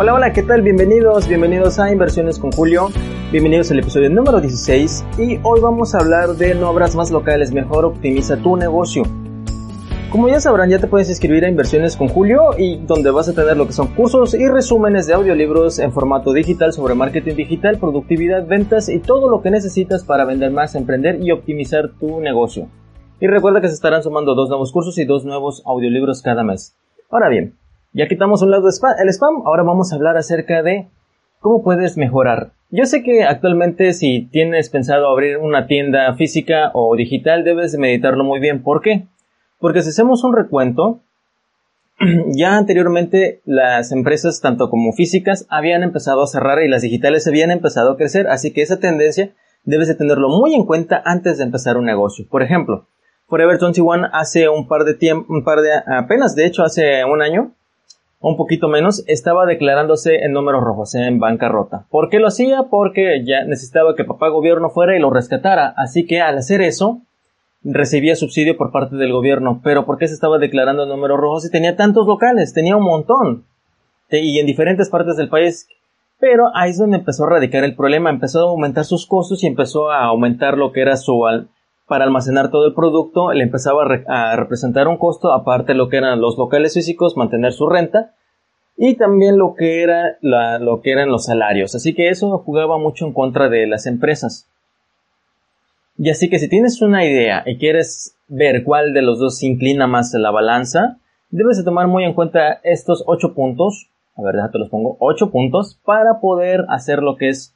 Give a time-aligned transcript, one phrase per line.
[0.00, 0.62] Hola, hola, ¿qué tal?
[0.62, 2.86] Bienvenidos, bienvenidos a Inversiones con Julio.
[3.32, 7.50] Bienvenidos al episodio número 16 y hoy vamos a hablar de no habrás más locales,
[7.50, 9.02] mejor optimiza tu negocio.
[10.12, 13.32] Como ya sabrán, ya te puedes inscribir a Inversiones con Julio y donde vas a
[13.32, 17.78] tener lo que son cursos y resúmenes de audiolibros en formato digital sobre marketing digital,
[17.78, 22.68] productividad, ventas y todo lo que necesitas para vender más, emprender y optimizar tu negocio.
[23.18, 26.76] Y recuerda que se estarán sumando dos nuevos cursos y dos nuevos audiolibros cada mes.
[27.10, 27.56] Ahora bien,
[27.98, 30.86] ya quitamos un lado el spam, ahora vamos a hablar acerca de
[31.40, 32.52] cómo puedes mejorar.
[32.70, 38.22] Yo sé que actualmente si tienes pensado abrir una tienda física o digital debes meditarlo
[38.22, 38.62] muy bien.
[38.62, 39.08] ¿Por qué?
[39.58, 41.00] Porque si hacemos un recuento,
[42.28, 47.50] ya anteriormente las empresas tanto como físicas habían empezado a cerrar y las digitales habían
[47.50, 49.32] empezado a crecer, así que esa tendencia
[49.64, 52.26] debes de tenerlo muy en cuenta antes de empezar un negocio.
[52.30, 52.86] Por ejemplo,
[53.26, 57.22] Forever 21 hace un par de tiempo, un par de, apenas de hecho hace un
[57.22, 57.56] año,
[58.20, 61.86] un poquito menos, estaba declarándose en números rojos, en bancarrota.
[61.90, 62.64] ¿Por qué lo hacía?
[62.68, 65.72] Porque ya necesitaba que papá gobierno fuera y lo rescatara.
[65.76, 67.00] Así que al hacer eso,
[67.62, 69.60] recibía subsidio por parte del gobierno.
[69.62, 72.52] Pero ¿por qué se estaba declarando en números rojos si tenía tantos locales?
[72.52, 73.44] Tenía un montón.
[74.10, 75.68] Y en diferentes partes del país.
[76.18, 78.10] Pero ahí es donde empezó a radicar el problema.
[78.10, 81.24] Empezó a aumentar sus costos y empezó a aumentar lo que era su,
[81.88, 85.96] para almacenar todo el producto le empezaba a, representar un costo, aparte de lo que
[85.96, 88.12] eran los locales físicos, mantener su renta,
[88.76, 91.74] y también lo que, era lo que eran los salarios.
[91.74, 94.46] Así que eso jugaba mucho en contra de las empresas.
[95.96, 99.46] Y así que si tienes una idea y quieres ver cuál de los dos se
[99.46, 100.98] inclina más la balanza,
[101.30, 103.88] debes de tomar muy en cuenta estos ocho puntos.
[104.16, 104.96] A ver, déjate los pongo.
[105.00, 107.54] Ocho puntos para poder hacer lo que es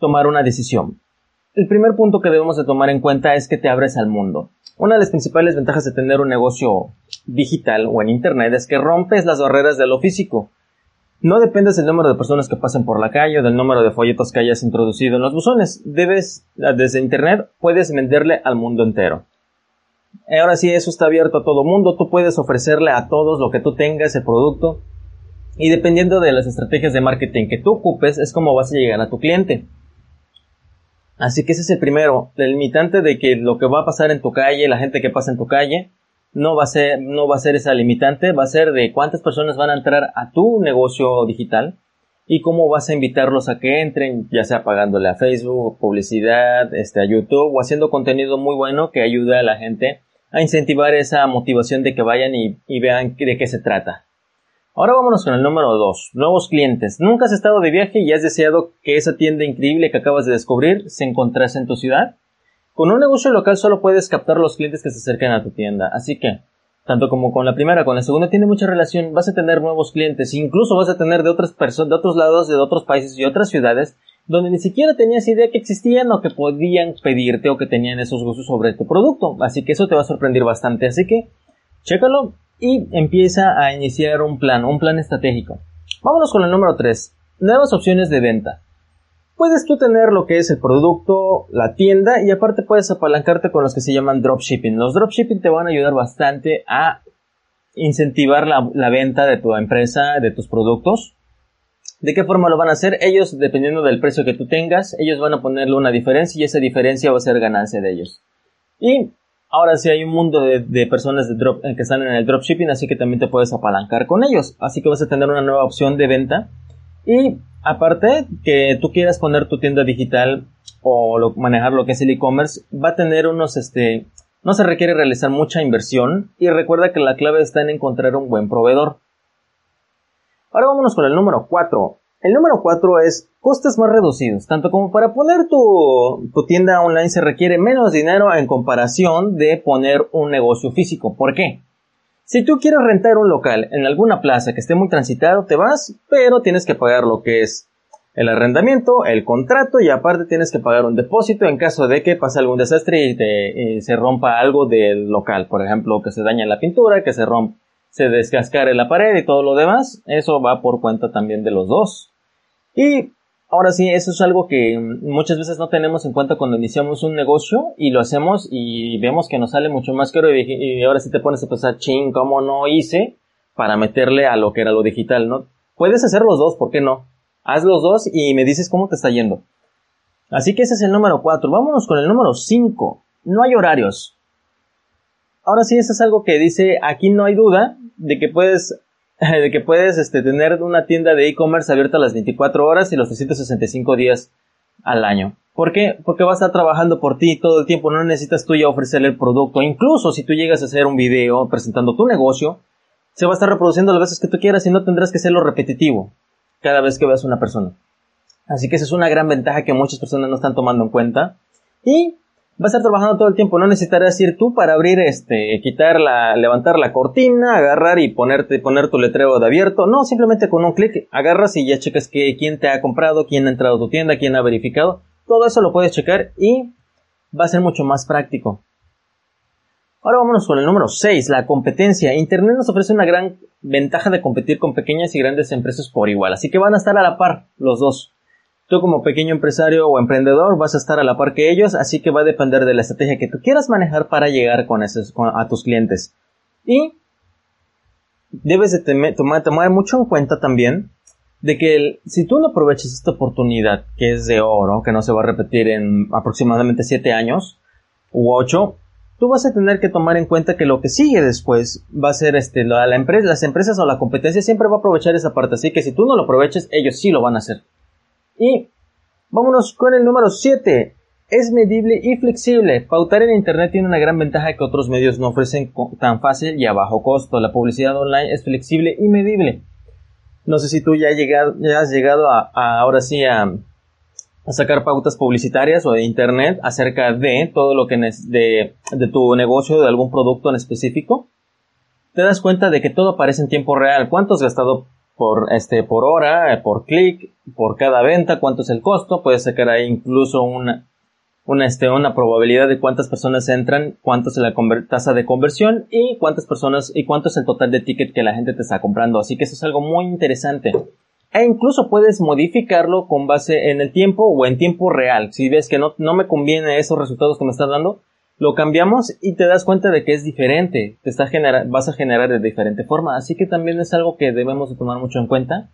[0.00, 1.00] tomar una decisión.
[1.56, 4.50] El primer punto que debemos de tomar en cuenta es que te abres al mundo.
[4.76, 6.88] Una de las principales ventajas de tener un negocio
[7.24, 10.50] digital o en Internet es que rompes las barreras de lo físico.
[11.22, 13.90] No dependes del número de personas que pasen por la calle o del número de
[13.90, 15.80] folletos que hayas introducido en los buzones.
[15.86, 19.24] Debes, desde Internet, puedes venderle al mundo entero.
[20.38, 21.96] Ahora sí, eso está abierto a todo mundo.
[21.96, 24.82] Tú puedes ofrecerle a todos lo que tú tengas, el producto.
[25.56, 29.00] Y dependiendo de las estrategias de marketing que tú ocupes, es como vas a llegar
[29.00, 29.64] a tu cliente.
[31.18, 34.10] Así que ese es el primero, el limitante de que lo que va a pasar
[34.10, 35.90] en tu calle, la gente que pasa en tu calle,
[36.32, 39.22] no va a ser, no va a ser esa limitante, va a ser de cuántas
[39.22, 41.78] personas van a entrar a tu negocio digital
[42.26, 47.00] y cómo vas a invitarlos a que entren, ya sea pagándole a Facebook, publicidad, este,
[47.00, 50.00] a YouTube o haciendo contenido muy bueno que ayude a la gente
[50.32, 54.05] a incentivar esa motivación de que vayan y, y vean de qué se trata.
[54.78, 56.10] Ahora vámonos con el número 2.
[56.12, 57.00] Nuevos clientes.
[57.00, 60.32] ¿Nunca has estado de viaje y has deseado que esa tienda increíble que acabas de
[60.32, 62.16] descubrir se encontrase en tu ciudad?
[62.74, 65.88] Con un negocio local solo puedes captar los clientes que se acercan a tu tienda.
[65.94, 66.40] Así que,
[66.84, 69.92] tanto como con la primera, con la segunda tiene mucha relación, vas a tener nuevos
[69.92, 73.24] clientes, incluso vas a tener de otras personas, de otros lados, de otros países y
[73.24, 77.66] otras ciudades, donde ni siquiera tenías idea que existían o que podían pedirte o que
[77.66, 79.38] tenían esos gustos sobre tu producto.
[79.40, 80.86] Así que eso te va a sorprender bastante.
[80.86, 81.30] Así que,
[81.82, 85.58] chécalo y empieza a iniciar un plan, un plan estratégico.
[86.02, 87.14] Vámonos con el número 3.
[87.40, 88.62] Nuevas opciones de venta.
[89.36, 93.62] Puedes tú tener lo que es el producto, la tienda y aparte puedes apalancarte con
[93.62, 94.78] los que se llaman dropshipping.
[94.78, 97.02] Los dropshipping te van a ayudar bastante a
[97.74, 101.14] incentivar la, la venta de tu empresa, de tus productos.
[102.00, 102.98] ¿De qué forma lo van a hacer?
[103.02, 106.58] Ellos, dependiendo del precio que tú tengas, ellos van a ponerle una diferencia y esa
[106.58, 108.22] diferencia va a ser ganancia de ellos.
[108.78, 109.10] Y
[109.48, 112.70] Ahora sí hay un mundo de, personas de drop, eh, que están en el dropshipping,
[112.70, 114.56] así que también te puedes apalancar con ellos.
[114.60, 116.48] Así que vas a tener una nueva opción de venta.
[117.04, 120.46] Y aparte que tú quieras poner tu tienda digital
[120.82, 124.06] o manejar lo que es el e-commerce, va a tener unos, este,
[124.42, 126.32] no se requiere realizar mucha inversión.
[126.38, 128.98] Y recuerda que la clave está en encontrar un buen proveedor.
[130.50, 131.98] Ahora vámonos con el número 4.
[132.26, 134.48] El número 4 es costes más reducidos.
[134.48, 140.08] Tanto como para poner tu, tienda online se requiere menos dinero en comparación de poner
[140.10, 141.14] un negocio físico.
[141.14, 141.60] ¿Por qué?
[142.24, 145.94] Si tú quieres rentar un local en alguna plaza que esté muy transitado, te vas,
[146.10, 147.68] pero tienes que pagar lo que es
[148.14, 152.16] el arrendamiento, el contrato y aparte tienes que pagar un depósito en caso de que
[152.16, 155.46] pase algún desastre y, se rompa algo del local.
[155.46, 157.54] Por ejemplo, que se dañe la pintura, que se rompa,
[157.90, 160.02] se descascare la pared y todo lo demás.
[160.06, 162.12] Eso va por cuenta también de los dos.
[162.76, 163.12] Y
[163.48, 167.14] ahora sí, eso es algo que muchas veces no tenemos en cuenta cuando iniciamos un
[167.14, 171.10] negocio y lo hacemos y vemos que nos sale mucho más caro y, ahora sí
[171.10, 173.16] te pones a pensar, ching, ¿cómo no hice
[173.54, 175.46] para meterle a lo que era lo digital, no?
[175.74, 177.06] Puedes hacer los dos, ¿por qué no?
[177.44, 179.40] Haz los dos y me dices cómo te está yendo.
[180.30, 181.50] Así que ese es el número 4.
[181.50, 183.02] Vámonos con el número 5.
[183.24, 184.16] No hay horarios.
[185.44, 188.80] Ahora sí, eso es algo que dice, aquí no hay duda de que puedes
[189.42, 193.08] de que puedes este, tener una tienda de e-commerce abierta las 24 horas y los
[193.08, 194.30] 365 días
[194.82, 195.36] al año.
[195.54, 195.98] ¿Por qué?
[196.04, 199.08] Porque vas a estar trabajando por ti todo el tiempo, no necesitas tú ya ofrecerle
[199.08, 199.62] el producto.
[199.62, 202.60] Incluso si tú llegas a hacer un video presentando tu negocio,
[203.14, 205.42] se va a estar reproduciendo las veces que tú quieras y no tendrás que hacerlo
[205.42, 206.12] repetitivo
[206.60, 207.72] cada vez que veas una persona.
[208.46, 211.36] Así que esa es una gran ventaja que muchas personas no están tomando en cuenta.
[211.82, 212.16] Y
[212.58, 216.00] vas a estar trabajando todo el tiempo, no necesitarás ir tú para abrir este, quitar
[216.00, 219.86] la, levantar la cortina, agarrar y ponerte, poner tu letrero de abierto.
[219.86, 223.46] No, simplemente con un clic agarras y ya checas que quién te ha comprado, quién
[223.46, 225.02] ha entrado a tu tienda, quién ha verificado.
[225.26, 226.72] Todo eso lo puedes checar y
[227.38, 228.62] va a ser mucho más práctico.
[230.02, 232.14] Ahora vámonos con el número 6, la competencia.
[232.14, 236.32] Internet nos ofrece una gran ventaja de competir con pequeñas y grandes empresas por igual,
[236.32, 238.15] así que van a estar a la par los dos.
[238.68, 242.00] Tú como pequeño empresario o emprendedor vas a estar a la par que ellos, así
[242.00, 245.14] que va a depender de la estrategia que tú quieras manejar para llegar con esos,
[245.16, 246.14] a tus clientes.
[246.64, 246.94] Y
[248.30, 250.90] debes de tomar, tomar mucho en cuenta también
[251.42, 255.12] de que si tú no aprovechas esta oportunidad que es de oro, que no se
[255.12, 257.60] va a repetir en aproximadamente 7 años
[258.10, 258.76] u 8,
[259.18, 262.14] tú vas a tener que tomar en cuenta que lo que sigue después va a
[262.14, 265.54] ser este, la, empresa, las empresas o la competencia siempre va a aprovechar esa parte,
[265.54, 267.62] así que si tú no lo aproveches, ellos sí lo van a hacer.
[268.38, 268.70] Y
[269.30, 270.94] vámonos con el número 7.
[271.28, 272.82] Es medible y flexible.
[272.82, 276.66] Pautar en Internet tiene una gran ventaja que otros medios no ofrecen tan fácil y
[276.66, 277.40] a bajo costo.
[277.40, 279.62] La publicidad online es flexible y medible.
[280.44, 282.50] No sé si tú ya, has llegado a,
[282.80, 283.52] ahora sí a,
[284.48, 289.80] sacar pautas publicitarias o de Internet acerca de todo lo que de, de tu negocio,
[289.80, 291.28] de algún producto en específico.
[292.14, 294.08] Te das cuenta de que todo aparece en tiempo real.
[294.08, 298.82] ¿Cuánto has gastado por este por hora, por clic, por cada venta, cuánto es el
[298.82, 300.86] costo, puedes sacar ahí incluso una
[301.46, 304.52] una, este, una probabilidad de cuántas personas entran, cuánto es la
[304.88, 308.34] tasa de conversión y cuántas personas y cuánto es el total de ticket que la
[308.34, 309.20] gente te está comprando.
[309.20, 310.72] Así que eso es algo muy interesante.
[311.32, 315.32] E incluso puedes modificarlo con base en el tiempo o en tiempo real.
[315.32, 318.00] Si ves que no, no me conviene esos resultados que me estás dando,
[318.38, 321.28] lo cambiamos y te das cuenta de que es diferente, te está
[321.68, 324.98] vas a generar de diferente forma, así que también es algo que debemos de tomar
[324.98, 325.70] mucho en cuenta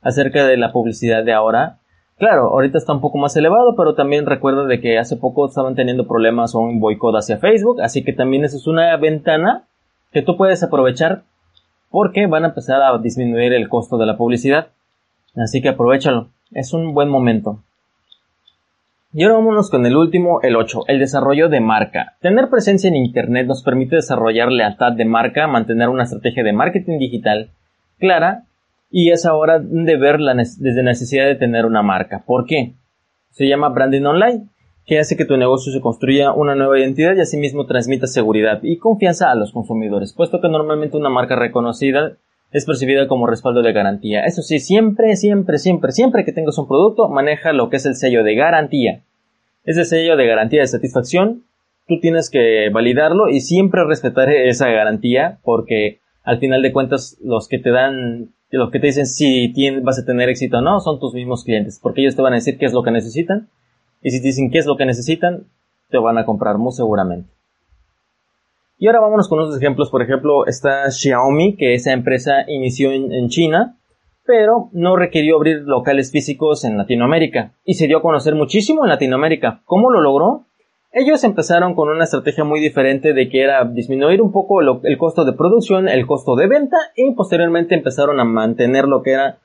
[0.00, 1.78] acerca de la publicidad de ahora.
[2.18, 5.74] Claro, ahorita está un poco más elevado, pero también recuerda de que hace poco estaban
[5.74, 9.64] teniendo problemas o un boicot hacia Facebook, así que también esa es una ventana
[10.12, 11.24] que tú puedes aprovechar
[11.90, 14.68] porque van a empezar a disminuir el costo de la publicidad.
[15.34, 17.60] Así que aprovechalo, es un buen momento.
[19.12, 22.16] Y ahora vámonos con el último, el 8, el desarrollo de marca.
[22.20, 26.98] Tener presencia en Internet nos permite desarrollar lealtad de marca, mantener una estrategia de marketing
[26.98, 27.50] digital
[27.98, 28.44] clara
[28.90, 32.24] y es ahora de ver la desde necesidad de tener una marca.
[32.26, 32.74] ¿Por qué?
[33.30, 34.48] Se llama branding online,
[34.86, 38.78] que hace que tu negocio se construya una nueva identidad y asimismo transmita seguridad y
[38.78, 42.12] confianza a los consumidores, puesto que normalmente una marca reconocida
[42.52, 44.24] es percibida como respaldo de garantía.
[44.24, 47.94] Eso sí, siempre, siempre, siempre, siempre que tengas un producto, maneja lo que es el
[47.94, 49.02] sello de garantía.
[49.64, 51.44] Ese sello de garantía de satisfacción,
[51.86, 57.48] tú tienes que validarlo y siempre respetar esa garantía porque al final de cuentas los
[57.48, 59.52] que te dan, los que te dicen si
[59.82, 62.36] vas a tener éxito o no, son tus mismos clientes porque ellos te van a
[62.36, 63.48] decir qué es lo que necesitan
[64.02, 65.46] y si te dicen qué es lo que necesitan,
[65.90, 67.28] te van a comprar muy seguramente.
[68.78, 69.90] Y ahora vámonos con unos ejemplos.
[69.90, 73.76] Por ejemplo, está Xiaomi, que esa empresa inició en, China,
[74.24, 78.90] pero no requirió abrir locales físicos en Latinoamérica y se dio a conocer muchísimo en
[78.90, 79.62] Latinoamérica.
[79.64, 80.44] ¿Cómo lo logró?
[80.92, 85.24] Ellos empezaron con una estrategia muy diferente de que era disminuir un poco el costo
[85.24, 89.38] de producción, el costo de venta y posteriormente empezaron a mantener lo que era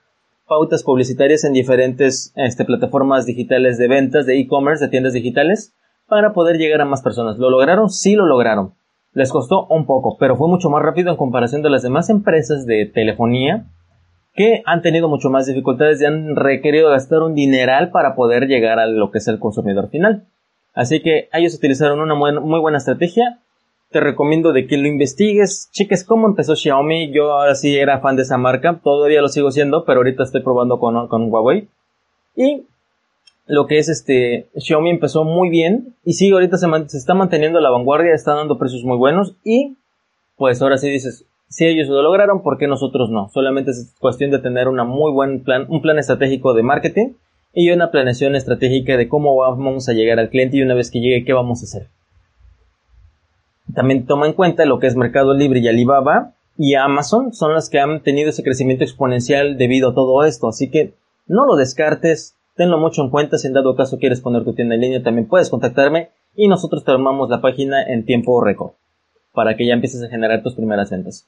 [0.47, 5.73] pautas publicitarias en diferentes este, plataformas digitales de ventas, de e-commerce, de tiendas digitales,
[6.07, 7.37] para poder llegar a más personas.
[7.37, 7.89] ¿Lo lograron?
[7.89, 8.73] Sí lo lograron.
[9.13, 12.65] Les costó un poco, pero fue mucho más rápido en comparación de las demás empresas
[12.65, 13.65] de telefonía
[14.33, 18.79] que han tenido mucho más dificultades y han requerido gastar un dineral para poder llegar
[18.79, 20.25] a lo que es el consumidor final.
[20.73, 23.39] Así que ellos utilizaron una muy buena estrategia.
[23.89, 27.11] Te recomiendo de que lo investigues, cheques cómo empezó Xiaomi.
[27.11, 30.41] Yo ahora sí era fan de esa marca, todavía lo sigo siendo, pero ahorita estoy
[30.41, 31.67] probando con, con Huawei.
[32.37, 32.63] Y
[33.51, 36.67] lo que es este Xiaomi empezó muy bien y sí, ahorita se,
[36.97, 39.75] está manteniendo la vanguardia, está dando precios muy buenos y
[40.37, 43.27] pues ahora sí dices, si ellos lo lograron, ¿por qué nosotros no?
[43.27, 47.09] Solamente es cuestión de tener una muy buen plan, un plan estratégico de marketing
[47.53, 51.01] y una planeación estratégica de cómo vamos a llegar al cliente y una vez que
[51.01, 51.89] llegue, ¿qué vamos a hacer?
[53.75, 57.69] También toma en cuenta lo que es Mercado Libre y Alibaba y Amazon son las
[57.69, 60.93] que han tenido ese crecimiento exponencial debido a todo esto, así que
[61.27, 64.75] no lo descartes, Tenlo mucho en cuenta si en dado caso quieres poner tu tienda
[64.75, 68.71] en línea, también puedes contactarme y nosotros te armamos la página en tiempo récord
[69.33, 71.27] para que ya empieces a generar tus primeras ventas.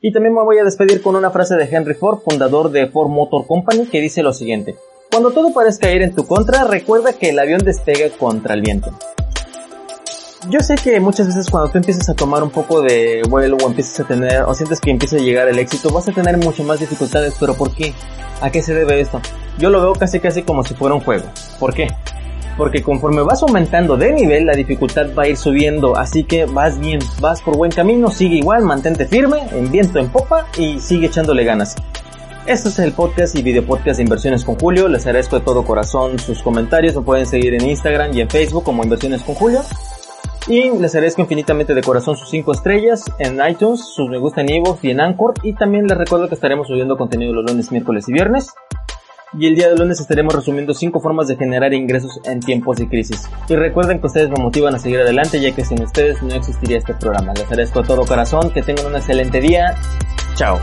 [0.00, 3.08] Y también me voy a despedir con una frase de Henry Ford, fundador de Ford
[3.08, 4.76] Motor Company, que dice lo siguiente.
[5.10, 8.90] Cuando todo parezca ir en tu contra, recuerda que el avión despega contra el viento.
[10.50, 13.66] Yo sé que muchas veces cuando tú empiezas a tomar un poco de vuelo o
[13.66, 16.64] empiezas a tener, o sientes que empieza a llegar el éxito, vas a tener mucho
[16.64, 17.92] más dificultades, pero ¿por qué?
[18.40, 19.20] ¿A qué se debe esto?
[19.58, 21.26] Yo lo veo casi casi como si fuera un juego.
[21.60, 21.88] ¿Por qué?
[22.56, 26.78] Porque conforme vas aumentando de nivel, la dificultad va a ir subiendo, así que vas
[26.78, 31.08] bien, vas por buen camino, sigue igual, mantente firme, en viento en popa y sigue
[31.08, 31.76] echándole ganas.
[32.46, 34.88] Este es el podcast y video podcast de Inversiones con Julio.
[34.88, 36.96] Les agradezco de todo corazón sus comentarios.
[36.96, 39.60] Me pueden seguir en Instagram y en Facebook como Inversiones con Julio.
[40.48, 44.50] Y les agradezco infinitamente de corazón sus 5 estrellas en iTunes, sus me gusta en
[44.50, 45.34] Evox y en Anchor.
[45.42, 48.54] Y también les recuerdo que estaremos subiendo contenido los lunes, miércoles y viernes.
[49.34, 52.88] Y el día de lunes estaremos resumiendo 5 formas de generar ingresos en tiempos de
[52.88, 53.28] crisis.
[53.46, 56.78] Y recuerden que ustedes me motivan a seguir adelante ya que sin ustedes no existiría
[56.78, 57.34] este programa.
[57.34, 59.74] Les agradezco de todo corazón, que tengan un excelente día.
[60.34, 60.58] Chao.